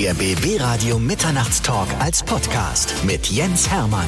[0.00, 4.06] Der BB Radio Mitternachtstalk als Podcast mit Jens Hermann.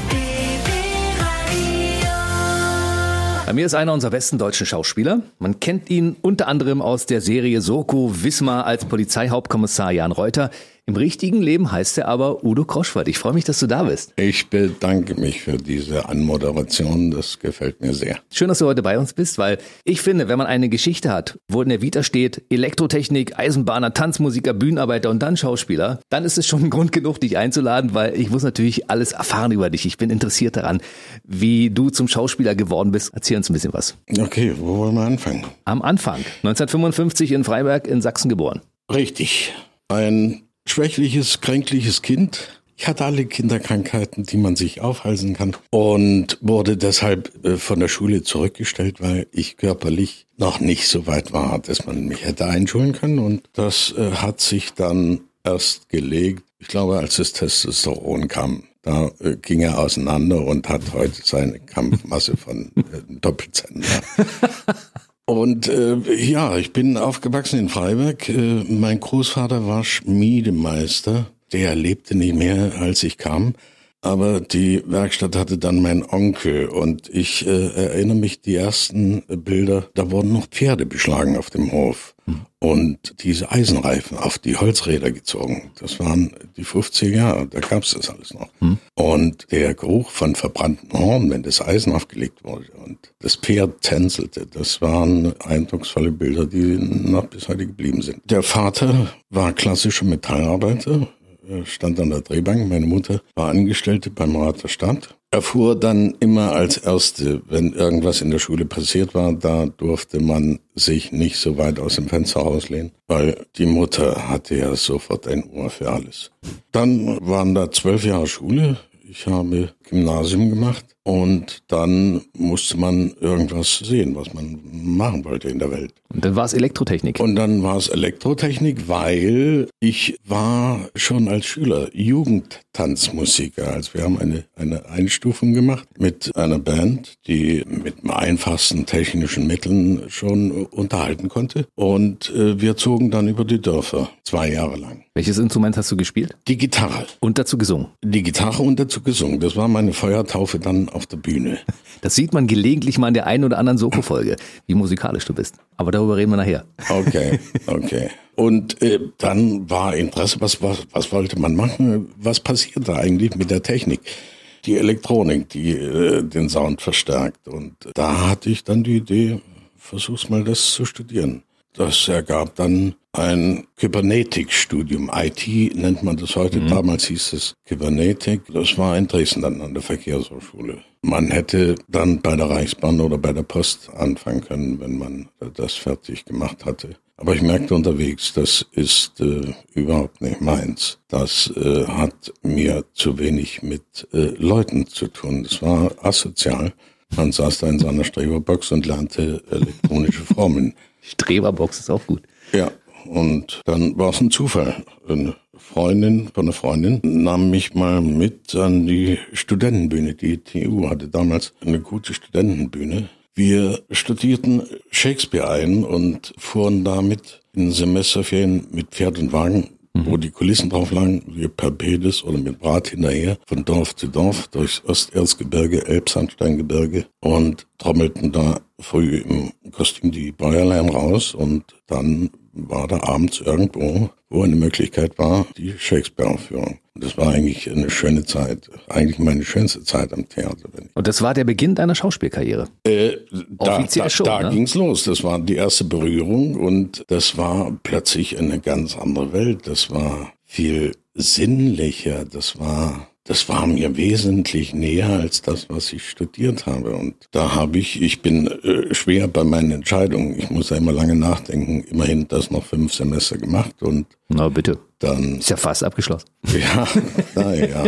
[3.45, 5.21] Bei mir ist einer unserer besten deutschen Schauspieler.
[5.39, 10.51] Man kennt ihn unter anderem aus der Serie Soko Wismar als Polizeihauptkommissar Jan Reuter.
[10.85, 13.07] Im richtigen Leben heißt er aber Udo Kroschwald.
[13.07, 14.15] Ich freue mich, dass du da bist.
[14.17, 17.13] Ich bedanke mich für diese Anmoderation.
[17.13, 18.19] Das gefällt mir sehr.
[18.33, 21.39] Schön, dass du heute bei uns bist, weil ich finde, wenn man eine Geschichte hat,
[21.47, 26.49] wo in der Vita steht Elektrotechnik, Eisenbahner, Tanzmusiker, Bühnenarbeiter und dann Schauspieler, dann ist es
[26.49, 29.87] schon ein Grund genug, dich einzuladen, weil ich muss natürlich alles erfahren über dich.
[29.87, 30.81] Ich bin interessiert daran,
[31.23, 33.13] wie du zum Schauspieler geworden bist.
[33.15, 33.97] Erzähl uns ein bisschen was.
[34.19, 35.45] Okay, wo wollen wir anfangen?
[35.65, 38.63] Am Anfang, 1955 in Freiberg in Sachsen geboren.
[38.91, 39.53] Richtig.
[39.87, 42.63] Ein schwächliches, kränkliches Kind.
[42.77, 47.89] Ich hatte alle Kinderkrankheiten, die man sich aufhalsen kann und wurde deshalb äh, von der
[47.89, 52.93] Schule zurückgestellt, weil ich körperlich noch nicht so weit war, dass man mich hätte einschulen
[52.93, 53.19] können.
[53.19, 58.65] Und das äh, hat sich dann erst gelegt, ich glaube, als das Testosteron kam.
[58.83, 62.73] Da äh, ging er auseinander und hat heute seine Kampfmasse von
[63.09, 63.87] Doppelzentner.
[65.33, 68.29] Und äh, ja, ich bin aufgewachsen in Freiberg.
[68.29, 71.27] Äh, mein Großvater war Schmiedemeister.
[71.53, 73.55] Der lebte nicht mehr, als ich kam.
[74.01, 79.89] Aber die Werkstatt hatte dann mein Onkel und ich äh, erinnere mich, die ersten Bilder,
[79.95, 82.17] da wurden noch Pferde beschlagen auf dem Hof
[82.59, 85.73] und diese Eisenreifen auf die Holzräder gezogen.
[85.81, 88.49] Das waren die 50er Jahre, da gab es das alles noch.
[88.61, 88.79] Hm.
[88.95, 94.47] Und der Geruch von verbrannten Horn, wenn das Eisen aufgelegt wurde und das Pferd tänzelte,
[94.47, 98.21] das waren eindrucksvolle Bilder, die noch bis heute geblieben sind.
[98.31, 101.09] Der Vater war klassischer Metallarbeiter,
[101.65, 102.69] stand an der Drehbank.
[102.69, 105.17] Meine Mutter war Angestellte beim Rat der Stadt.
[105.33, 110.59] Erfuhr dann immer als Erste, wenn irgendwas in der Schule passiert war, da durfte man
[110.75, 115.45] sich nicht so weit aus dem Fenster auslehnen, weil die Mutter hatte ja sofort ein
[115.51, 116.33] Ohr für alles.
[116.71, 118.77] Dann waren da zwölf Jahre Schule.
[119.09, 125.59] Ich habe Gymnasium gemacht und dann musste man irgendwas sehen, was man machen wollte in
[125.59, 125.93] der Welt.
[126.13, 127.19] Und dann war es Elektrotechnik.
[127.19, 133.73] Und dann war es Elektrotechnik, weil ich war schon als Schüler Jugendtanzmusiker.
[133.73, 140.05] Also wir haben eine, eine Einstufung gemacht mit einer Band, die mit einfachsten technischen Mitteln
[140.09, 141.67] schon unterhalten konnte.
[141.75, 145.05] Und äh, wir zogen dann über die Dörfer zwei Jahre lang.
[145.15, 146.37] Welches Instrument hast du gespielt?
[146.49, 147.07] Die Gitarre.
[147.21, 147.89] Und dazu gesungen?
[148.03, 149.41] Die Gitarre und dazu gesungen.
[149.41, 151.59] Das war meine Feuertaufe dann auf der Bühne.
[152.01, 154.35] Das sieht man gelegentlich mal in der einen oder anderen Soko-Folge,
[154.67, 155.55] wie musikalisch du bist.
[155.77, 156.65] Aber darüber reden wir nachher.
[156.89, 158.11] Okay, okay.
[158.35, 162.09] Und äh, dann war Interesse, was, was, was wollte man machen?
[162.17, 164.01] Was passiert da eigentlich mit der Technik?
[164.65, 167.47] Die Elektronik, die äh, den Sound verstärkt.
[167.47, 169.41] Und da hatte ich dann die Idee,
[169.77, 171.45] versuch's mal das zu studieren.
[171.75, 175.11] Das ergab dann ein Kybernetikstudium.
[175.15, 176.61] IT nennt man das heute.
[176.61, 176.69] Mhm.
[176.69, 178.43] Damals hieß es Kybernetik.
[178.53, 180.79] Das war in Dresden dann an der Verkehrshochschule.
[181.03, 185.75] Man hätte dann bei der Reichsbahn oder bei der Post anfangen können, wenn man das
[185.75, 186.97] fertig gemacht hatte.
[187.17, 190.99] Aber ich merkte unterwegs, das ist äh, überhaupt nicht meins.
[191.09, 195.45] Das äh, hat mir zu wenig mit äh, Leuten zu tun.
[195.45, 196.73] Das war asozial.
[197.17, 200.75] Man saß da in seiner Streberbox und lernte elektronische Formeln.
[201.03, 202.23] Streberbox ist auch gut.
[202.53, 202.71] Ja,
[203.05, 204.85] und dann war es ein Zufall.
[205.07, 210.15] Eine Freundin von einer Freundin nahm mich mal mit an die Studentenbühne.
[210.15, 213.09] Die TU hatte damals eine gute Studentenbühne.
[213.35, 220.07] Wir studierten Shakespeare ein und fuhren damit in Semesterferien mit Pferd und Wagen mhm.
[220.07, 224.09] wo die Kulissen drauf lagen, wir per Pedis oder mit Brat hinterher, von Dorf zu
[224.09, 232.31] Dorf, durchs Osterzgebirge, Elbsandsteingebirge und trommelten da früh im Kostüm die Bäuerlein raus und dann
[232.53, 236.79] war da abends irgendwo, wo eine Möglichkeit war, die Shakespeare-Aufführung.
[236.95, 240.69] Das war eigentlich eine schöne Zeit, eigentlich meine schönste Zeit am Theater.
[240.95, 242.69] Und das war der Beginn deiner Schauspielkarriere?
[242.87, 243.17] Äh,
[243.59, 244.51] Offiziell da, schon, da ne?
[244.51, 245.05] ging's los.
[245.05, 249.67] Das war die erste Berührung und das war plötzlich eine ganz andere Welt.
[249.67, 252.27] Das war viel sinnlicher.
[252.27, 256.95] Das war das war mir wesentlich näher als das, was ich studiert habe.
[256.95, 260.37] Und da habe ich, ich bin äh, schwer bei meinen Entscheidungen.
[260.39, 261.83] Ich muss ja immer lange nachdenken.
[261.85, 264.07] Immerhin das noch fünf Semester gemacht und.
[264.29, 264.79] Na bitte.
[264.99, 265.39] Dann.
[265.39, 266.29] Ist ja fast abgeschlossen.
[266.53, 266.87] Ja,
[267.35, 267.85] naja.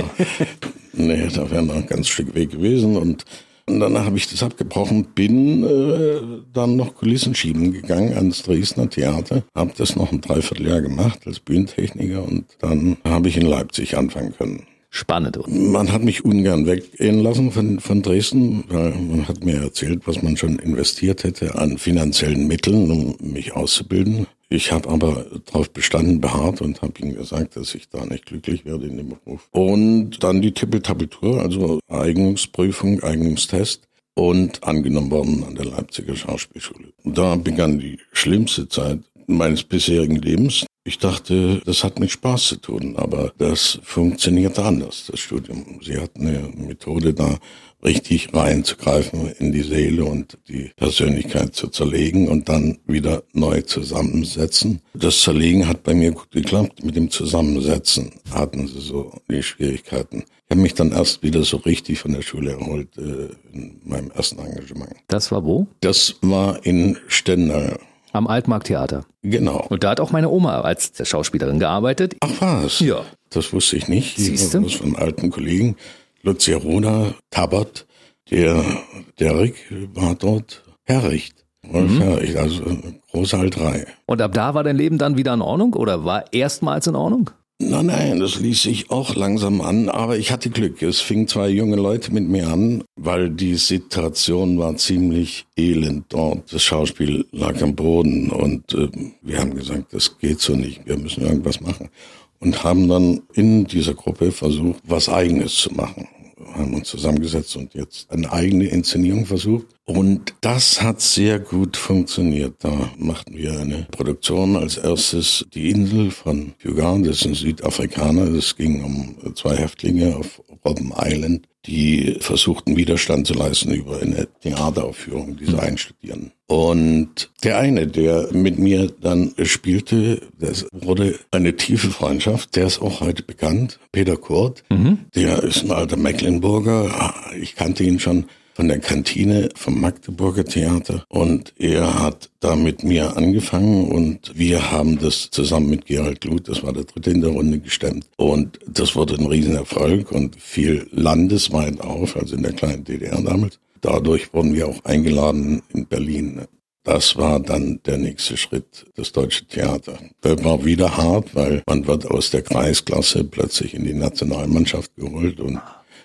[0.93, 3.25] nee, da wäre noch ein ganz Stück Weg gewesen und
[3.67, 6.21] und dann habe ich das abgebrochen, bin äh,
[6.53, 11.41] dann noch Kulissen schieben gegangen ans Dresdner Theater, habe das noch ein Dreivierteljahr gemacht als
[11.41, 15.39] Bühnentechniker und dann habe ich in Leipzig anfangen können spannend.
[15.49, 20.23] Man hat mich ungern weggehen lassen von, von Dresden, weil man hat mir erzählt, was
[20.23, 24.27] man schon investiert hätte an finanziellen Mitteln, um mich auszubilden.
[24.49, 28.65] Ich habe aber darauf bestanden, beharrt und habe ihm gesagt, dass ich da nicht glücklich
[28.65, 29.49] werde in dem Beruf.
[29.51, 36.93] Und dann die Tippeltabitur, also Eignungsprüfung, Eignungstest und angenommen worden an der Leipziger Schauspielschule.
[37.05, 40.67] Da begann die schlimmste Zeit meines bisherigen Lebens.
[40.87, 45.81] Ich dachte, das hat mit Spaß zu tun, aber das funktionierte anders, das Studium.
[45.83, 47.39] Sie hatten eine Methode da,
[47.85, 54.81] richtig reinzugreifen in die Seele und die Persönlichkeit zu zerlegen und dann wieder neu zusammensetzen.
[54.95, 56.83] Das Zerlegen hat bei mir gut geklappt.
[56.83, 60.25] Mit dem Zusammensetzen hatten sie so die Schwierigkeiten.
[60.47, 64.11] Ich habe mich dann erst wieder so richtig von der Schule erholt äh, in meinem
[64.11, 64.95] ersten Engagement.
[65.09, 65.67] Das war wo?
[65.81, 67.79] Das war in Stendal.
[68.15, 69.05] Am Altmarkttheater.
[69.23, 69.67] Genau.
[69.69, 72.15] Und da hat auch meine Oma als Schauspielerin gearbeitet.
[72.21, 72.79] Ach was?
[72.79, 73.05] Ja.
[73.31, 74.17] Das wusste ich nicht.
[74.17, 74.69] Siehst du?
[74.69, 75.75] Von alten Kollegen.
[76.23, 77.87] Lucia Rona Tabert,
[78.31, 78.65] der
[79.19, 79.57] Derek
[79.93, 81.45] war dort Herricht.
[81.63, 82.01] Mhm.
[82.01, 82.63] Herricht, also
[83.11, 83.87] große Halterei.
[84.07, 87.31] Und ab da war dein Leben dann wieder in Ordnung oder war erstmals in Ordnung?
[87.61, 90.83] Nein, nein, das ließ sich auch langsam an, aber ich hatte Glück.
[90.83, 96.53] Es fingen zwei junge Leute mit mir an, weil die Situation war ziemlich elend dort.
[96.53, 98.89] Das Schauspiel lag am Boden und äh,
[99.23, 101.91] wir haben gesagt, das geht so nicht, wir müssen irgendwas machen.
[102.41, 106.09] Und haben dann in dieser Gruppe versucht, was Eigenes zu machen.
[106.53, 109.67] Haben uns zusammengesetzt und jetzt eine eigene Inszenierung versucht.
[109.85, 112.55] Und das hat sehr gut funktioniert.
[112.61, 118.25] Da machten wir eine Produktion als erstes Die Insel von Hugard, das ist ein Südafrikaner.
[118.29, 124.29] Es ging um zwei Häftlinge auf Robben Island, die versuchten Widerstand zu leisten über eine
[124.41, 126.33] Theateraufführung, die sie einstudieren.
[126.47, 132.83] Und der eine, der mit mir dann spielte, das wurde eine tiefe Freundschaft, der ist
[132.83, 134.63] auch heute bekannt, Peter Kurt.
[135.15, 137.15] Der ist ein alter Mecklenburger.
[137.41, 142.85] Ich kannte ihn schon von der Kantine vom Magdeburger Theater und er hat da mit
[142.85, 147.21] mir angefangen und wir haben das zusammen mit Gerald Gluth, das war der dritte in
[147.21, 152.53] der Runde, gestemmt und das wurde ein Riesenerfolg und fiel landesweit auf, also in der
[152.53, 153.59] kleinen DDR damals.
[153.85, 156.47] Dadurch wurden wir auch eingeladen in Berlin.
[156.85, 159.99] Das war dann der nächste Schritt, das deutsche Theater.
[160.23, 165.39] Das war wieder hart, weil man wird aus der Kreisklasse plötzlich in die Nationalmannschaft geholt
[165.39, 165.61] und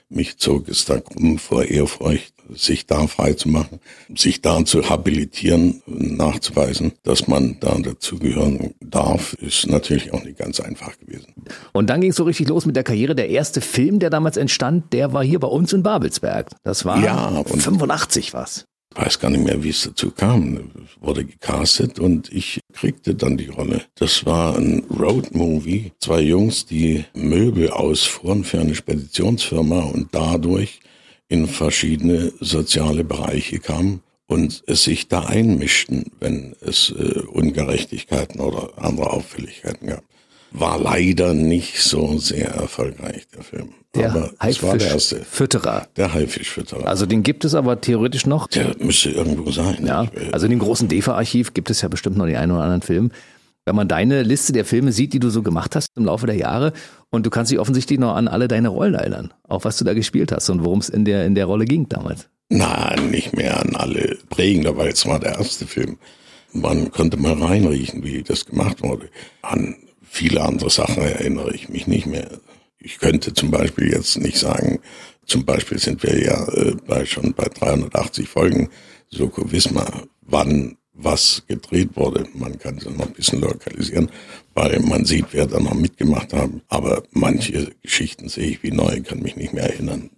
[0.10, 3.80] mich zog es da krumm vor Ehrfurcht, sich da frei zu machen,
[4.16, 10.60] sich da zu habilitieren, nachzuweisen, dass man da dazugehören darf, ist natürlich auch nicht ganz
[10.60, 11.34] einfach gewesen.
[11.74, 13.14] Und dann ging es so richtig los mit der Karriere.
[13.14, 16.50] Der erste Film, der damals entstand, der war hier bei uns in Babelsberg.
[16.64, 18.66] Das war Ja, und- 85 was.
[18.96, 20.72] Ich weiß gar nicht mehr, wie es dazu kam.
[21.00, 23.84] Wurde gecastet und ich kriegte dann die Rolle.
[23.96, 25.92] Das war ein Road-Movie.
[26.00, 30.80] Zwei Jungs, die Möbel ausfuhren für eine Speditionsfirma und dadurch
[31.28, 38.72] in verschiedene soziale Bereiche kamen und es sich da einmischten, wenn es äh, Ungerechtigkeiten oder
[38.78, 40.04] andere Auffälligkeiten gab.
[40.52, 43.70] War leider nicht so sehr erfolgreich, der Film.
[43.96, 45.18] Der Aber es war der erste.
[45.18, 45.88] Haifischfütterer.
[45.96, 46.88] Der Haifischfütterer.
[46.88, 48.48] Also den gibt es aber theoretisch noch.
[48.48, 49.86] der müsste irgendwo sein.
[49.86, 52.82] Ja, also in dem großen DEFA-Archiv gibt es ja bestimmt noch den einen oder anderen
[52.82, 53.12] Film.
[53.66, 56.36] Wenn man deine Liste der Filme sieht, die du so gemacht hast im Laufe der
[56.36, 56.74] Jahre,
[57.12, 59.94] und du kannst dich offensichtlich noch an alle deine Rollen erinnern, auch was du da
[59.94, 62.28] gespielt hast und worum es in der, in der Rolle ging damals.
[62.50, 65.98] Nein, nicht mehr an alle prägender, weil es war der erste Film.
[66.52, 69.10] Man konnte mal reinriechen, wie das gemacht wurde.
[69.44, 69.76] An
[70.10, 72.40] viele andere Sachen erinnere ich mich nicht mehr.
[72.80, 74.80] Ich könnte zum Beispiel jetzt nicht sagen,
[75.26, 78.70] zum Beispiel sind wir ja äh, bei, schon bei 380 Folgen
[79.10, 82.26] Soko Wismar, wann was gedreht wurde.
[82.34, 84.10] Man kann es noch ein bisschen lokalisieren,
[84.54, 86.62] weil man sieht, wer da noch mitgemacht haben.
[86.68, 90.10] Aber manche Geschichten sehe ich wie neu, kann mich nicht mehr erinnern.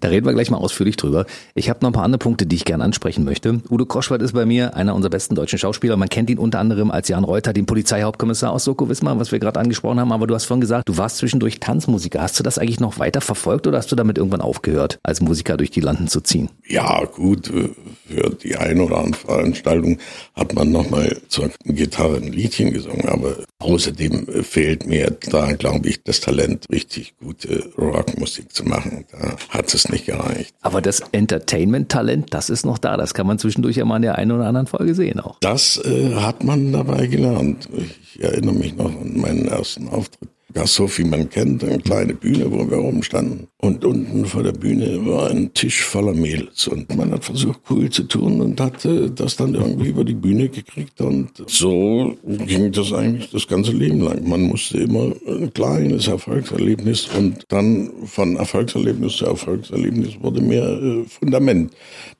[0.00, 1.26] Da reden wir gleich mal ausführlich drüber.
[1.54, 3.60] Ich habe noch ein paar andere Punkte, die ich gerne ansprechen möchte.
[3.70, 5.96] Udo Kroschwart ist bei mir einer unserer besten deutschen Schauspieler.
[5.96, 9.38] Man kennt ihn unter anderem als Jan Reuter, den Polizeihauptkommissar aus Soko Wismar, was wir
[9.38, 10.12] gerade angesprochen haben.
[10.12, 12.20] Aber du hast vorhin gesagt, du warst zwischendurch Tanzmusiker.
[12.22, 15.56] Hast du das eigentlich noch weiter verfolgt oder hast du damit irgendwann aufgehört, als Musiker
[15.56, 16.48] durch die Landen zu ziehen?
[16.66, 19.98] Ja, gut, für die eine oder andere Veranstaltung
[20.34, 26.02] hat man nochmal zur Gitarre ein Liedchen gesungen, aber außerdem fehlt mir da, glaube ich,
[26.02, 29.04] das Talent, richtig gute Rockmusik zu machen.
[29.10, 30.54] Da hat es nicht gereicht.
[30.62, 32.96] Aber das Entertainment-Talent, das ist noch da.
[32.96, 35.38] Das kann man zwischendurch ja mal in der einen oder anderen Folge sehen auch.
[35.40, 37.68] Das äh, hat man dabei gelernt.
[38.02, 40.30] Ich erinnere mich noch an meinen ersten Auftritt.
[40.54, 43.48] Das so wie man kennt, eine kleine Bühne, wo wir oben standen.
[43.58, 46.68] Und unten vor der Bühne war ein Tisch voller Mädels.
[46.68, 50.48] Und man hat versucht, cool zu tun und hat das dann irgendwie über die Bühne
[50.48, 51.00] gekriegt.
[51.02, 54.26] Und so ging das eigentlich das ganze Leben lang.
[54.26, 61.04] Man musste immer ein kleines Erfolgserlebnis und dann von Erfolgserlebnis zu Erfolgserlebnis wurde mehr äh,
[61.04, 61.72] Fundament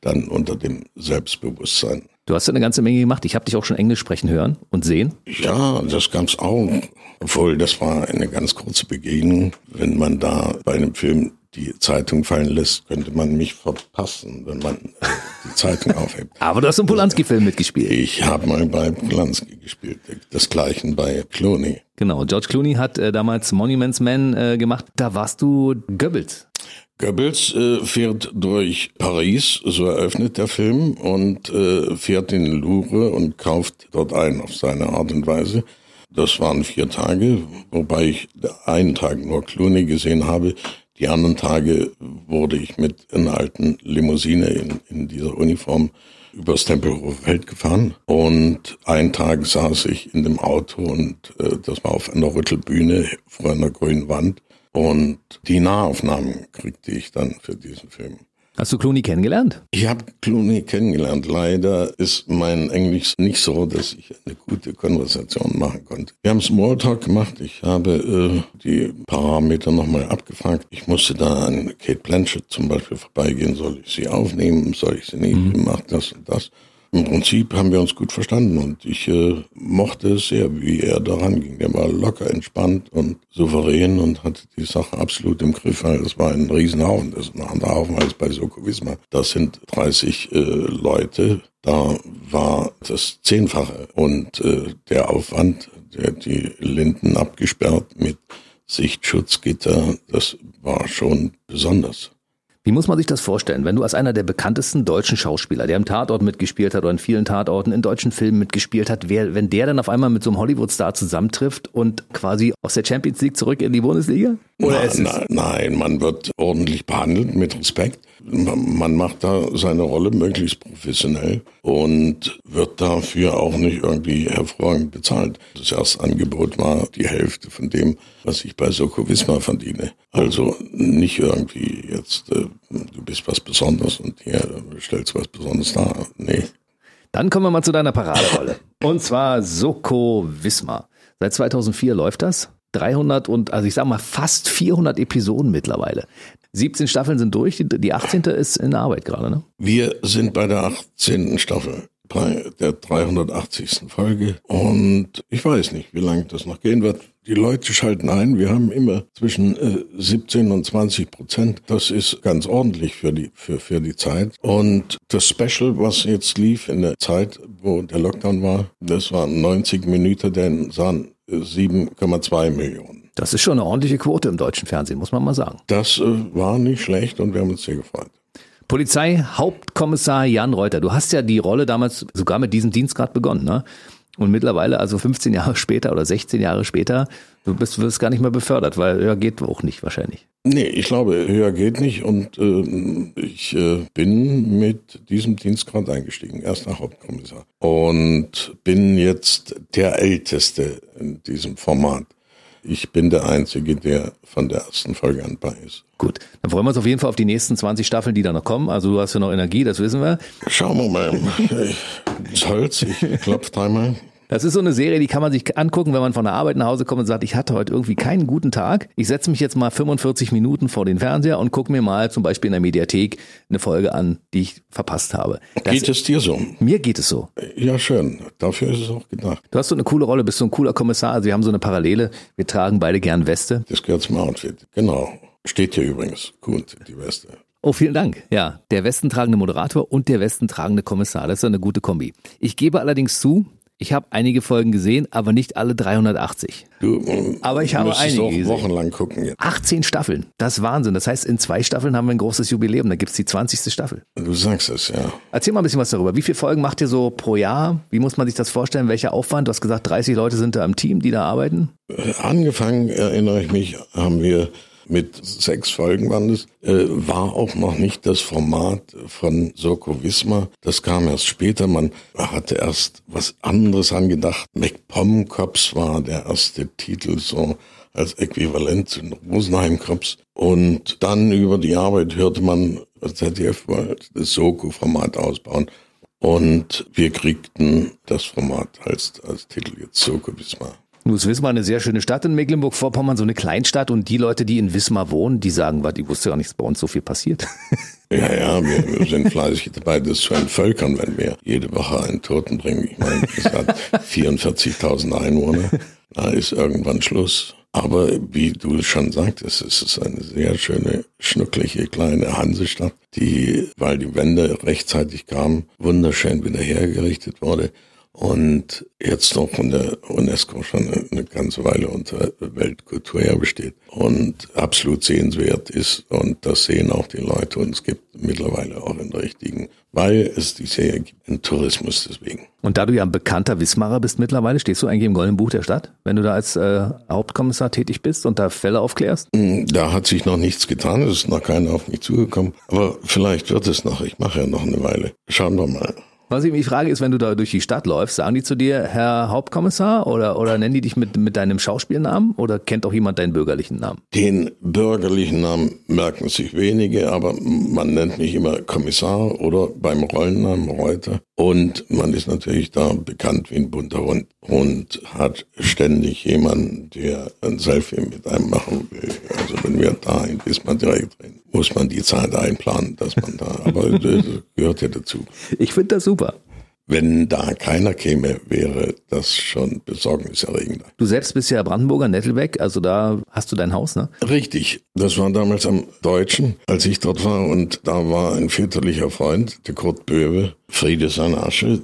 [0.03, 2.03] dann unter dem Selbstbewusstsein.
[2.27, 3.25] Du hast ja eine ganze Menge gemacht.
[3.25, 5.15] Ich habe dich auch schon Englisch sprechen hören und sehen.
[5.25, 6.69] Ja, das gab's auch.
[7.21, 9.53] Obwohl, das war eine ganz kurze Begegnung.
[9.67, 14.59] Wenn man da bei einem Film die Zeitung fallen lässt, könnte man mich verpassen, wenn
[14.59, 15.07] man äh,
[15.45, 16.31] die Zeitung aufhebt.
[16.41, 17.91] Aber du hast im Polanski-Film mitgespielt.
[17.91, 20.01] Ich habe mal bei Polanski gespielt,
[20.33, 21.81] desgleichen bei Clooney.
[21.97, 24.87] Genau, George Clooney hat äh, damals Monuments Man äh, gemacht.
[24.97, 26.47] Da warst du Goebbels.
[26.99, 33.39] Goebbels äh, fährt durch Paris, so eröffnet der Film, und äh, fährt in Louvre und
[33.39, 35.65] kauft dort ein auf seine Art und Weise.
[36.19, 38.29] Das waren vier Tage, wobei ich
[38.65, 40.57] einen Tag nur Clooney gesehen habe.
[40.99, 45.91] Die anderen Tage wurde ich mit einer alten Limousine in, in dieser Uniform
[46.33, 51.85] übers Tempelhofer Feld gefahren und einen Tag saß ich in dem Auto und äh, das
[51.85, 57.55] war auf einer Rüttelbühne vor einer grünen Wand und die Nahaufnahmen kriegte ich dann für
[57.55, 58.19] diesen Film.
[58.59, 59.63] Hast du Clooney kennengelernt?
[59.71, 61.29] Ich habe Clooney kennengelernt.
[61.29, 66.13] Leider ist mein Englisch nicht so, dass ich eine gute Konversation machen konnte.
[66.25, 67.35] Wir haben Smalltalk gemacht.
[67.41, 70.67] Ich habe äh, die Parameter nochmal abgefragt.
[70.71, 73.55] Ich musste da an Kate Blanchett zum Beispiel vorbeigehen.
[73.55, 74.75] Soll ich sie aufnehmen?
[74.75, 75.37] Soll ich sie nicht?
[75.37, 75.63] Mhm.
[75.63, 76.51] Macht das und das.
[76.91, 81.01] Im Prinzip haben wir uns gut verstanden und ich äh, mochte es sehr, wie er
[81.01, 81.61] daran ging.
[81.61, 85.83] Er war locker entspannt und souverän und hatte die Sache absolut im Griff.
[85.83, 87.11] Das war ein Riesenhaufen.
[87.11, 88.97] Das ist ein anderer Haufen als bei Soko Wismar.
[89.11, 91.43] Das sind 30 äh, Leute.
[91.61, 91.99] Da
[92.31, 98.17] war das Zehnfache und äh, der Aufwand, der die Linden abgesperrt mit
[98.67, 102.13] Sichtschutzgitter, das war schon besonders.
[102.69, 105.79] Wie muss man sich das vorstellen, wenn du als einer der bekanntesten deutschen Schauspieler, der
[105.79, 109.49] im Tatort mitgespielt hat oder in vielen Tatorten in deutschen Filmen mitgespielt hat, wer, wenn
[109.49, 113.39] der dann auf einmal mit so einem Hollywood-Star zusammentrifft und quasi aus der Champions League
[113.39, 114.35] zurück in die Bundesliga?
[114.61, 118.01] Oder nein, nein, nein, man wird ordentlich behandelt mit Respekt.
[118.25, 125.39] Man macht da seine Rolle möglichst professionell und wird dafür auch nicht irgendwie hervorragend bezahlt.
[125.57, 129.93] Das erste Angebot war die Hälfte von dem, was ich bei Soko Wismar verdiene.
[130.11, 134.43] Also nicht irgendwie jetzt, äh, du bist was Besonderes und hier
[134.81, 136.07] stellst was Besonderes dar.
[136.17, 136.43] Nee.
[137.13, 138.57] Dann kommen wir mal zu deiner Paraderolle.
[138.83, 140.89] Und zwar Soko Wismar.
[141.21, 142.51] Seit 2004 läuft das.
[142.73, 146.07] 300 und, also ich sag mal, fast 400 Episoden mittlerweile.
[146.53, 148.23] 17 Staffeln sind durch, die 18.
[148.23, 149.43] ist in Arbeit gerade, ne?
[149.59, 151.39] Wir sind bei der 18.
[151.39, 153.83] Staffel, bei der 380.
[153.89, 157.01] Folge und ich weiß nicht, wie lange das noch gehen wird.
[157.27, 158.39] Die Leute schalten ein.
[158.39, 161.63] Wir haben immer zwischen äh, 17 und 20 Prozent.
[161.67, 164.35] Das ist ganz ordentlich für die, für, für die Zeit.
[164.41, 169.43] Und das Special, was jetzt lief in der Zeit, wo der Lockdown war, das waren
[169.43, 173.11] 90 Minuten, denn sahen 7,2 Millionen.
[173.15, 175.59] Das ist schon eine ordentliche Quote im deutschen Fernsehen, muss man mal sagen.
[175.67, 178.09] Das äh, war nicht schlecht und wir haben uns sehr gefreut.
[178.69, 183.45] Polizei Hauptkommissar Jan Reuter, du hast ja die Rolle damals sogar mit diesem Dienstgrad begonnen,
[183.45, 183.65] ne?
[184.19, 187.09] Und mittlerweile, also 15 Jahre später oder 16 Jahre später,
[187.45, 190.27] du bist, wirst gar nicht mehr befördert, weil höher geht auch nicht wahrscheinlich.
[190.43, 196.41] Nee, ich glaube, höher geht nicht und äh, ich äh, bin mit diesem Dienstgrad eingestiegen,
[196.41, 197.45] erster Hauptkommissar.
[197.61, 202.05] Und bin jetzt der Älteste in diesem Format.
[202.65, 205.85] Ich bin der Einzige, der von der ersten Folge an bei ist.
[205.97, 208.33] Gut, dann freuen wir uns auf jeden Fall auf die nächsten 20 Staffeln, die da
[208.33, 208.69] noch kommen.
[208.69, 210.19] Also du hast ja noch Energie, das wissen wir.
[210.49, 211.21] Schauen wir mal.
[212.33, 213.95] Ich, Holz, ich klopfe dreimal.
[214.29, 216.57] Das ist so eine Serie, die kann man sich angucken, wenn man von der Arbeit
[216.59, 218.91] nach Hause kommt und sagt, ich hatte heute irgendwie keinen guten Tag.
[218.95, 222.23] Ich setze mich jetzt mal 45 Minuten vor den Fernseher und gucke mir mal zum
[222.23, 223.17] Beispiel in der Mediathek
[223.49, 225.41] eine Folge an, die ich verpasst habe.
[225.65, 226.39] Das, geht es dir so?
[226.61, 227.29] Mir geht es so.
[227.57, 228.21] Ja, schön.
[228.39, 229.43] Dafür ist es auch gedacht.
[229.51, 231.15] Du hast so eine coole Rolle, bist so ein cooler Kommissar.
[231.15, 232.11] Also wir haben so eine Parallele.
[232.37, 233.65] Wir tragen beide gern Weste.
[233.71, 234.67] Das gehört zum Outfit.
[234.75, 235.11] Genau.
[235.47, 236.35] Steht hier übrigens.
[236.43, 237.29] Gut, die Weste.
[237.61, 238.23] Oh, vielen Dank.
[238.31, 241.27] Ja, der westentragende Moderator und der westentragende Kommissar.
[241.27, 242.13] Das ist eine gute Kombi.
[242.39, 243.47] Ich gebe allerdings zu,
[243.79, 246.67] ich habe einige Folgen gesehen, aber nicht alle 380.
[246.81, 247.03] Du,
[247.43, 248.47] aber ich habe einige auch gesehen.
[248.47, 249.25] wochenlang gucken.
[249.25, 249.41] Jetzt.
[249.41, 250.95] 18 Staffeln, das ist Wahnsinn.
[250.95, 252.89] Das heißt, in zwei Staffeln haben wir ein großes Jubiläum.
[252.89, 253.73] Da gibt's die 20.
[253.73, 254.03] Staffel.
[254.17, 255.13] Du sagst es, ja.
[255.31, 256.17] Erzähl mal ein bisschen was darüber.
[256.17, 257.81] Wie viele Folgen macht ihr so pro Jahr?
[257.91, 258.89] Wie muss man sich das vorstellen?
[258.89, 259.47] Welcher Aufwand?
[259.47, 261.69] Du hast gesagt, 30 Leute sind da im Team, die da arbeiten.
[262.23, 264.49] Angefangen, erinnere ich mich, haben wir
[264.89, 270.49] mit sechs Folgen waren es, äh, war auch noch nicht das Format von Soko Wismar.
[270.61, 271.67] Das kam erst später.
[271.67, 274.47] Man hatte erst was anderes angedacht.
[274.55, 277.57] McPom Cops war der erste Titel so
[277.93, 280.19] als Äquivalent zu Rosenheim Cops.
[280.35, 285.71] Und dann über die Arbeit hörte man, ZDF wollte das Soko-Format ausbauen.
[286.21, 290.77] Und wir kriegten das Format als, als Titel jetzt Soko Wismar.
[291.09, 294.45] Nun ist Wismar eine sehr schöne Stadt in Mecklenburg-Vorpommern, so eine Kleinstadt und die Leute,
[294.45, 296.87] die in Wismar wohnen, die sagen, was, ich wusste gar nicht, dass bei uns so
[296.87, 297.47] viel passiert.
[298.11, 302.23] Ja, ja, wir, wir sind fleißig dabei, das zu entvölkern, wenn wir jede Woche einen
[302.23, 302.89] Toten bringen.
[302.91, 303.77] Ich meine, es hat
[304.11, 305.69] 44.000 Einwohner,
[306.15, 307.55] da ist irgendwann Schluss.
[307.73, 313.99] Aber wie du schon sagtest, es ist eine sehr schöne, schnuckliche kleine Hansestadt, die, weil
[313.99, 317.73] die Wende rechtzeitig kam, wunderschön wieder hergerichtet wurde
[318.13, 325.05] und jetzt noch von der UNESCO schon eine ganze Weile unter Weltkulturerbe besteht und absolut
[325.05, 329.23] sehenswert ist und das sehen auch die Leute und es gibt mittlerweile auch in der
[329.23, 332.47] richtigen, weil es die Serie gibt, einen Tourismus deswegen.
[332.61, 335.51] Und da du ja ein bekannter Wismarer bist mittlerweile, stehst du eigentlich im Goldenen Buch
[335.51, 339.29] der Stadt, wenn du da als äh, Hauptkommissar tätig bist und da Fälle aufklärst?
[339.35, 342.99] Hm, da hat sich noch nichts getan, es ist noch keiner auf mich zugekommen, aber
[343.05, 345.13] vielleicht wird es noch, ich mache ja noch eine Weile.
[345.29, 345.95] Schauen wir mal.
[346.31, 348.55] Was ich mich frage, ist, wenn du da durch die Stadt läufst, sagen die zu
[348.55, 352.93] dir, Herr Hauptkommissar, oder, oder nennen die dich mit, mit deinem Schauspielnamen oder kennt auch
[352.93, 354.01] jemand deinen bürgerlichen Namen?
[354.15, 360.69] Den bürgerlichen Namen merken sich wenige, aber man nennt mich immer Kommissar oder beim Rollennamen
[360.69, 361.21] Reuter.
[361.35, 367.31] Und man ist natürlich da bekannt wie ein bunter Hund und hat ständig jemanden, der
[367.41, 369.15] ein Selfie mit einem machen will.
[369.39, 373.37] Also wenn wir da in Wismar direkt drehen, muss man die Zeit einplanen, dass man
[373.37, 374.25] da, aber das
[374.55, 375.25] gehört ja dazu.
[375.59, 376.35] Ich finde das super.
[376.87, 380.87] Wenn da keiner käme, wäre das schon besorgniserregender.
[380.97, 384.09] Du selbst bist ja Brandenburger, Nettelbeck, also da hast du dein Haus, ne?
[384.27, 384.85] Richtig.
[384.95, 387.45] Das war damals am Deutschen, als ich dort war.
[387.45, 391.81] Und da war ein väterlicher Freund, der Kurt Böwe, Friede seine Asche,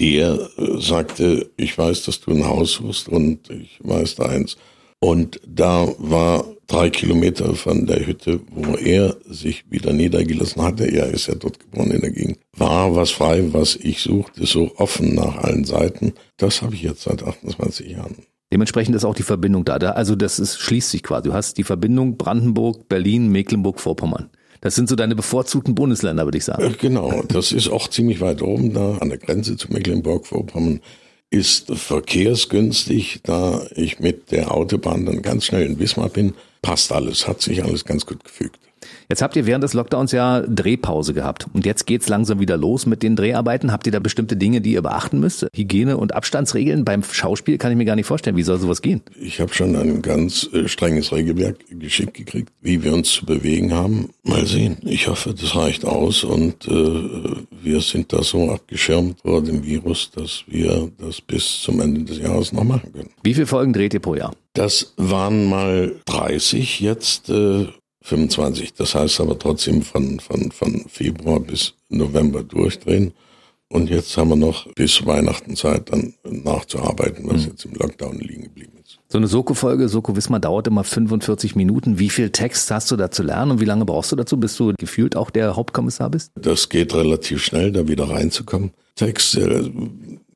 [0.00, 4.56] der sagte, ich weiß, dass du ein Haus suchst und ich weiß da eins.
[4.98, 11.08] Und da war drei Kilometer von der Hütte, wo er sich wieder niedergelassen hatte, er
[11.08, 15.14] ist ja dort geboren in der Gegend, war was frei, was ich suchte, so offen
[15.14, 16.14] nach allen Seiten.
[16.38, 18.16] Das habe ich jetzt seit 28 Jahren.
[18.52, 19.76] Dementsprechend ist auch die Verbindung da.
[19.76, 21.28] Also das ist, schließt sich quasi.
[21.28, 24.28] Du hast die Verbindung Brandenburg, Berlin, Mecklenburg, Vorpommern.
[24.60, 26.62] Das sind so deine bevorzugten Bundesländer, würde ich sagen.
[26.62, 30.80] Äh, genau, das ist auch ziemlich weit oben da an der Grenze zu Mecklenburg-Vorpommern
[31.32, 36.34] ist verkehrsgünstig, da ich mit der Autobahn dann ganz schnell in Wismar bin.
[36.60, 38.58] Passt alles, hat sich alles ganz gut gefügt.
[39.12, 41.46] Jetzt habt ihr während des Lockdowns ja Drehpause gehabt.
[41.52, 43.70] Und jetzt geht's langsam wieder los mit den Dreharbeiten.
[43.70, 45.46] Habt ihr da bestimmte Dinge, die ihr beachten müsst?
[45.54, 48.38] Hygiene- und Abstandsregeln beim Schauspiel kann ich mir gar nicht vorstellen.
[48.38, 49.02] Wie soll sowas gehen?
[49.20, 53.74] Ich habe schon ein ganz äh, strenges Regelwerk geschickt gekriegt, wie wir uns zu bewegen
[53.74, 54.08] haben.
[54.22, 54.78] Mal sehen.
[54.80, 60.10] Ich hoffe, das reicht aus und äh, wir sind da so abgeschirmt vor dem Virus,
[60.10, 63.10] dass wir das bis zum Ende des Jahres noch machen können.
[63.22, 64.32] Wie viele Folgen dreht ihr pro Jahr?
[64.54, 67.66] Das waren mal 30, jetzt äh,
[68.02, 68.74] 25.
[68.74, 73.12] Das heißt aber trotzdem von, von, von Februar bis November durchdrehen.
[73.68, 77.48] Und jetzt haben wir noch bis Weihnachten Zeit, dann nachzuarbeiten, was mhm.
[77.52, 78.98] jetzt im Lockdown liegen geblieben ist.
[79.08, 81.98] So eine Soko-Folge, Soko Wismar, dauert immer 45 Minuten.
[81.98, 84.56] Wie viel Text hast du da zu lernen und wie lange brauchst du dazu, bis
[84.56, 86.32] du gefühlt auch der Hauptkommissar bist?
[86.34, 88.72] Das geht relativ schnell, da wieder reinzukommen.
[88.94, 89.70] Text äh,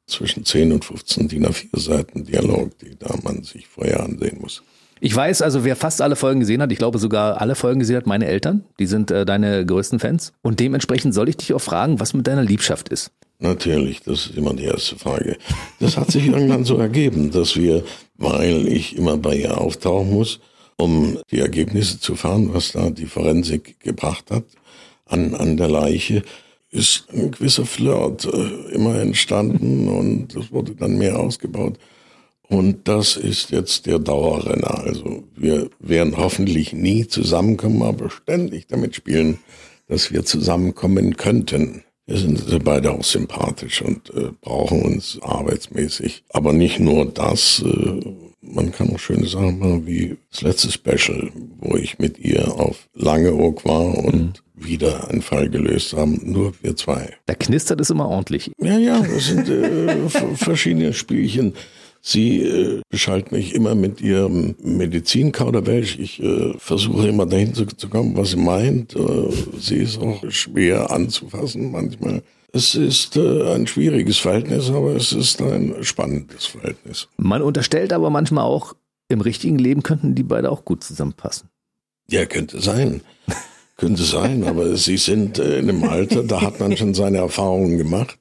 [0.07, 4.63] zwischen 10 und 15 DIN A4 Seiten Dialog, die da man sich vorher ansehen muss.
[5.01, 7.97] Ich weiß also, wer fast alle Folgen gesehen hat, ich glaube sogar alle Folgen gesehen
[7.97, 10.33] hat, meine Eltern, die sind äh, deine größten Fans.
[10.43, 13.11] Und dementsprechend soll ich dich auch fragen, was mit deiner Liebschaft ist.
[13.39, 15.37] Natürlich, das ist immer die erste Frage.
[15.79, 17.85] Das hat sich irgendwann so ergeben, dass wir,
[18.17, 20.41] weil ich immer bei ihr auftauchen muss,
[20.77, 24.45] um die Ergebnisse zu fahren, was da die Forensik gebracht hat
[25.05, 26.23] an, an der Leiche,
[26.71, 31.79] ist ein gewisser Flirt äh, immer entstanden und das wurde dann mehr ausgebaut.
[32.49, 34.85] Und das ist jetzt der Dauerrenner.
[34.85, 39.39] Also wir werden hoffentlich nie zusammenkommen, aber ständig damit spielen,
[39.89, 41.83] dass wir zusammenkommen könnten.
[42.07, 46.23] Wir sind beide auch sympathisch und äh, brauchen uns arbeitsmäßig.
[46.31, 51.31] Aber nicht nur das, äh, man kann auch schöne Sachen machen wie das letzte Special,
[51.59, 54.65] wo ich mit ihr auf Langeoog war und mhm.
[54.65, 57.13] wieder einen Fall gelöst haben, nur wir zwei.
[57.27, 58.53] Da knistert es immer ordentlich.
[58.61, 61.55] Ja, ja, das sind äh, verschiedene Spielchen.
[62.09, 65.99] Sie äh, beschallt mich immer mit ihrem Medizinkauderwelsch.
[65.99, 68.95] Ich äh, versuche immer dahin zu, zu, kommen, was sie meint.
[68.95, 72.23] Äh, sie ist auch schwer anzufassen manchmal.
[72.53, 77.09] Es ist äh, ein schwieriges Verhältnis, aber es ist ein spannendes Verhältnis.
[77.17, 78.75] Man unterstellt aber manchmal auch,
[79.09, 81.49] im richtigen Leben könnten die beide auch gut zusammenpassen.
[82.09, 83.01] Ja, könnte sein.
[83.77, 87.79] könnte sein, aber sie sind äh, in einem Alter, da hat man schon seine Erfahrungen
[87.79, 88.17] gemacht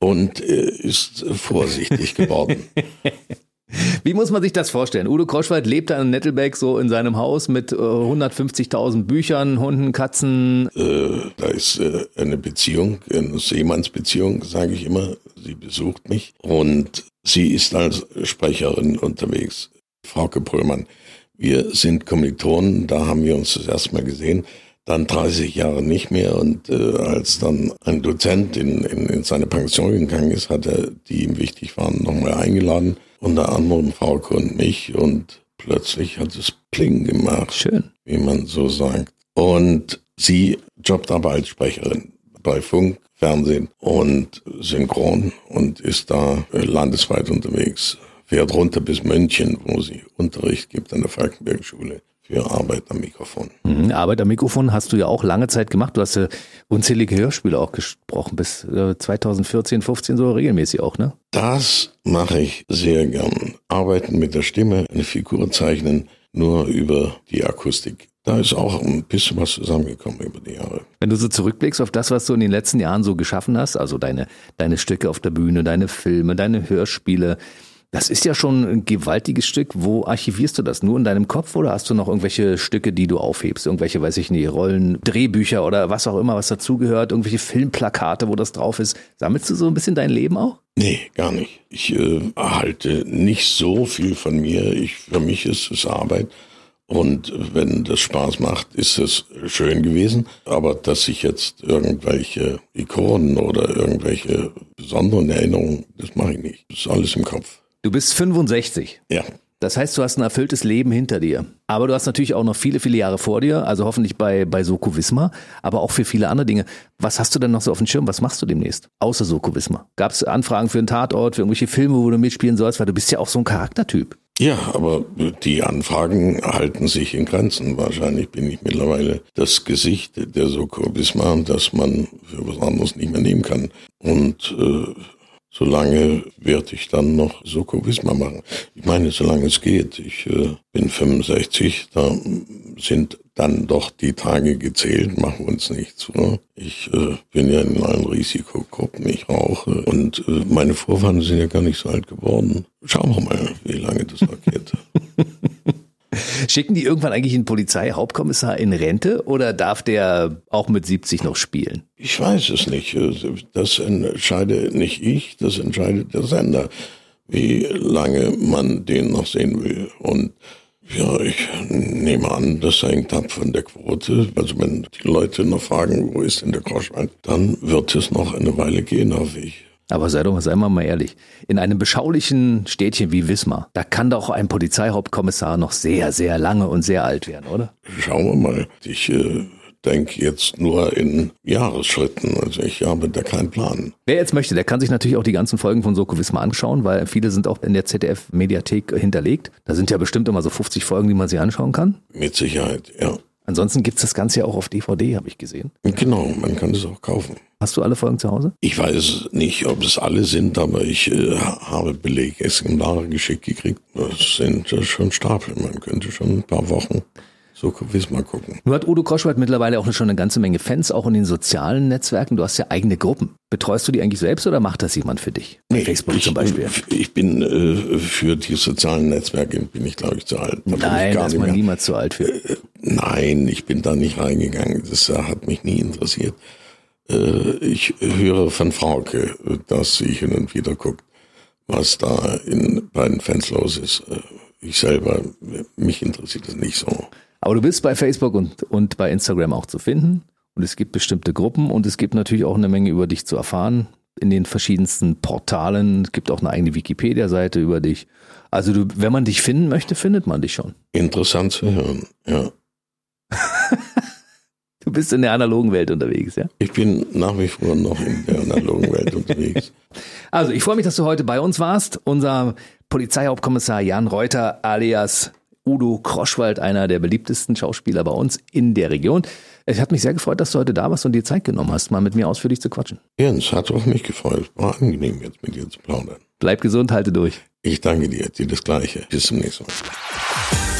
[0.00, 2.64] und äh, ist vorsichtig geworden.
[4.02, 5.06] Wie muss man sich das vorstellen?
[5.06, 9.92] Udo Kroschwald lebt da in Nettelbeck so in seinem Haus mit äh, 150.000 Büchern, Hunden,
[9.92, 10.68] Katzen.
[10.74, 15.16] Äh, da ist äh, eine Beziehung, eine Seemannsbeziehung, sage ich immer.
[15.36, 19.70] Sie besucht mich und sie ist als Sprecherin unterwegs.
[20.04, 20.86] Frauke Bröllmann.
[21.36, 24.44] Wir sind Kommilitonen, da haben wir uns das erste Mal gesehen
[24.84, 26.36] dann 30 Jahre nicht mehr.
[26.36, 30.90] Und äh, als dann ein Dozent in, in, in seine Pension gegangen ist, hat er,
[31.08, 32.96] die ihm wichtig waren, nochmal eingeladen.
[33.20, 34.94] Unter anderem Frauke und mich.
[34.94, 37.52] Und plötzlich hat es Pling gemacht.
[37.52, 37.90] Schön.
[38.04, 39.12] Wie man so sagt.
[39.34, 42.12] Und sie jobbt aber als Sprecherin
[42.42, 47.98] bei Funk, Fernsehen und Synchron und ist da äh, landesweit unterwegs.
[48.24, 53.50] Fährt runter bis München, wo sie Unterricht gibt an der Falkenberg-Schule für Arbeit am Mikrofon.
[53.64, 55.96] Mhm, Arbeit am Mikrofon hast du ja auch lange Zeit gemacht.
[55.96, 56.28] Du hast ja
[56.68, 61.12] unzählige Hörspiele auch gesprochen, bis 2014, 15 so regelmäßig auch, ne?
[61.32, 63.54] Das mache ich sehr gern.
[63.68, 68.08] Arbeiten mit der Stimme, eine Figur zeichnen, nur über die Akustik.
[68.22, 70.82] Da ist auch ein bisschen was zusammengekommen über die Jahre.
[71.00, 73.76] Wenn du so zurückblickst auf das, was du in den letzten Jahren so geschaffen hast,
[73.76, 74.26] also deine,
[74.58, 77.38] deine Stücke auf der Bühne, deine Filme, deine Hörspiele,
[77.92, 79.70] das ist ja schon ein gewaltiges Stück.
[79.74, 80.82] Wo archivierst du das?
[80.82, 83.66] Nur in deinem Kopf oder hast du noch irgendwelche Stücke, die du aufhebst?
[83.66, 87.10] Irgendwelche, weiß ich nicht, Rollen, Drehbücher oder was auch immer, was dazugehört?
[87.10, 88.96] Irgendwelche Filmplakate, wo das drauf ist?
[89.16, 90.58] Sammelst du so ein bisschen dein Leben auch?
[90.76, 91.60] Nee, gar nicht.
[91.68, 94.72] Ich äh, erhalte nicht so viel von mir.
[94.72, 96.28] Ich, für mich ist es Arbeit.
[96.86, 100.26] Und wenn das Spaß macht, ist es schön gewesen.
[100.44, 106.64] Aber dass ich jetzt irgendwelche Ikonen oder irgendwelche besonderen Erinnerungen, das mache ich nicht.
[106.68, 107.60] Das ist alles im Kopf.
[107.82, 109.00] Du bist 65.
[109.10, 109.24] Ja.
[109.58, 111.46] Das heißt, du hast ein erfülltes Leben hinter dir.
[111.66, 114.64] Aber du hast natürlich auch noch viele, viele Jahre vor dir, also hoffentlich bei, bei
[114.64, 116.64] Soko Wismar, aber auch für viele andere Dinge.
[116.98, 118.06] Was hast du denn noch so auf dem Schirm?
[118.06, 118.88] Was machst du demnächst?
[119.00, 119.88] Außer Soko Wismar?
[119.96, 122.80] Gab es Anfragen für einen Tatort, für irgendwelche Filme, wo du mitspielen sollst?
[122.80, 124.16] Weil du bist ja auch so ein Charaktertyp.
[124.38, 125.04] Ja, aber
[125.42, 127.76] die Anfragen halten sich in Grenzen.
[127.76, 133.12] Wahrscheinlich bin ich mittlerweile das Gesicht der Soko Wismar, das man für was anderes nicht
[133.12, 133.70] mehr nehmen kann.
[133.98, 134.94] Und äh,
[135.50, 138.42] solange werde ich dann noch Soko Wismar machen.
[138.74, 139.98] Ich meine, solange es geht.
[139.98, 142.16] Ich äh, bin 65, da
[142.78, 146.38] sind dann doch die Tage gezählt, machen uns nichts vor.
[146.54, 151.46] Ich äh, bin ja in allen Risikogruppen, ich rauche und äh, meine Vorfahren sind ja
[151.46, 152.66] gar nicht so alt geworden.
[152.84, 154.72] Schauen wir mal, wie lange das noch geht.
[156.48, 161.36] Schicken die irgendwann eigentlich einen Polizeihauptkommissar in Rente oder darf der auch mit 70 noch
[161.36, 161.84] spielen?
[161.96, 162.96] Ich weiß es nicht.
[163.52, 166.68] Das entscheide nicht ich, das entscheidet der Sender,
[167.28, 169.88] wie lange man den noch sehen will.
[170.00, 170.32] Und
[170.92, 174.28] ja, ich nehme an, das hängt ab von der Quote.
[174.34, 178.34] Also wenn die Leute noch fragen, wo ist denn der Groschwald, dann wird es noch
[178.34, 179.64] eine Weile gehen, hoffe ich.
[179.90, 181.16] Aber sei doch, sei mal ehrlich.
[181.48, 186.68] In einem beschaulichen Städtchen wie Wismar, da kann doch ein Polizeihauptkommissar noch sehr, sehr lange
[186.68, 187.72] und sehr alt werden, oder?
[188.00, 188.68] Schauen wir mal.
[188.84, 189.46] Ich äh,
[189.84, 192.36] denke jetzt nur in Jahresschritten.
[192.42, 193.92] Also ich habe da keinen Plan.
[194.06, 196.84] Wer jetzt möchte, der kann sich natürlich auch die ganzen Folgen von Soko Wismar anschauen,
[196.84, 199.50] weil viele sind auch in der ZDF-Mediathek hinterlegt.
[199.64, 201.96] Da sind ja bestimmt immer so 50 Folgen, die man sich anschauen kann.
[202.12, 203.18] Mit Sicherheit, ja.
[203.50, 205.72] Ansonsten gibt's das Ganze ja auch auf DVD, habe ich gesehen.
[205.82, 207.34] Genau, man kann es auch kaufen.
[207.58, 208.52] Hast du alle Folgen zu Hause?
[208.60, 213.80] Ich weiß nicht, ob es alle sind, aber ich äh, habe Belegexemplare geschickt gekriegt.
[213.92, 215.56] Das sind äh, schon Stapel.
[215.60, 217.02] Man könnte schon ein paar Wochen
[217.60, 218.60] so gewiss mal gucken.
[218.64, 221.88] Nur hat Udo Koschwart mittlerweile auch schon eine ganze Menge Fans, auch in den sozialen
[221.88, 222.36] Netzwerken.
[222.36, 223.34] Du hast ja eigene Gruppen.
[223.50, 225.60] Betreust du die eigentlich selbst oder macht das jemand für dich?
[225.70, 226.68] Nee, Facebook ich, zum Beispiel.
[226.88, 230.62] Ich bin äh, für die sozialen Netzwerke bin ich glaube ich zu alt.
[230.64, 232.32] Da Nein, da ist man niemals zu alt für.
[232.82, 234.82] Äh, nein, ich bin da nicht reingegangen.
[234.88, 236.34] Das äh, hat mich nie interessiert.
[237.08, 239.34] Äh, ich höre von Frauke,
[239.68, 241.04] dass sie hin und wieder guckt,
[241.66, 244.04] was da in beiden Fans los ist.
[244.08, 244.20] Äh,
[244.60, 245.22] ich selber,
[245.76, 247.06] mich interessiert das nicht so.
[247.40, 250.22] Aber du bist bei Facebook und, und bei Instagram auch zu finden.
[250.54, 253.36] Und es gibt bestimmte Gruppen und es gibt natürlich auch eine Menge über dich zu
[253.36, 253.86] erfahren
[254.20, 256.02] in den verschiedensten Portalen.
[256.02, 258.06] Es gibt auch eine eigene Wikipedia-Seite über dich.
[258.50, 260.74] Also du, wenn man dich finden möchte, findet man dich schon.
[260.92, 262.50] Interessant zu hören, ja.
[264.90, 266.46] Du bist in der analogen Welt unterwegs, ja?
[266.58, 269.72] Ich bin nach wie vor noch in der analogen Welt unterwegs.
[270.32, 271.98] Also ich freue mich, dass du heute bei uns warst.
[272.04, 272.54] Unser
[272.88, 275.32] Polizeihauptkommissar Jan Reuter alias
[275.66, 279.22] Udo Kroschwald, einer der beliebtesten Schauspieler bei uns in der Region.
[279.66, 281.90] Es hat mich sehr gefreut, dass du heute da warst und dir Zeit genommen hast,
[281.90, 283.00] mal mit mir ausführlich zu quatschen.
[283.18, 284.52] Jens, hat auch mich gefreut.
[284.54, 286.18] War angenehm, jetzt mit dir zu plaudern.
[286.38, 287.40] Bleib gesund, halte durch.
[287.62, 289.06] Ich danke dir, dir das Gleiche.
[289.10, 290.79] Bis zum nächsten Mal.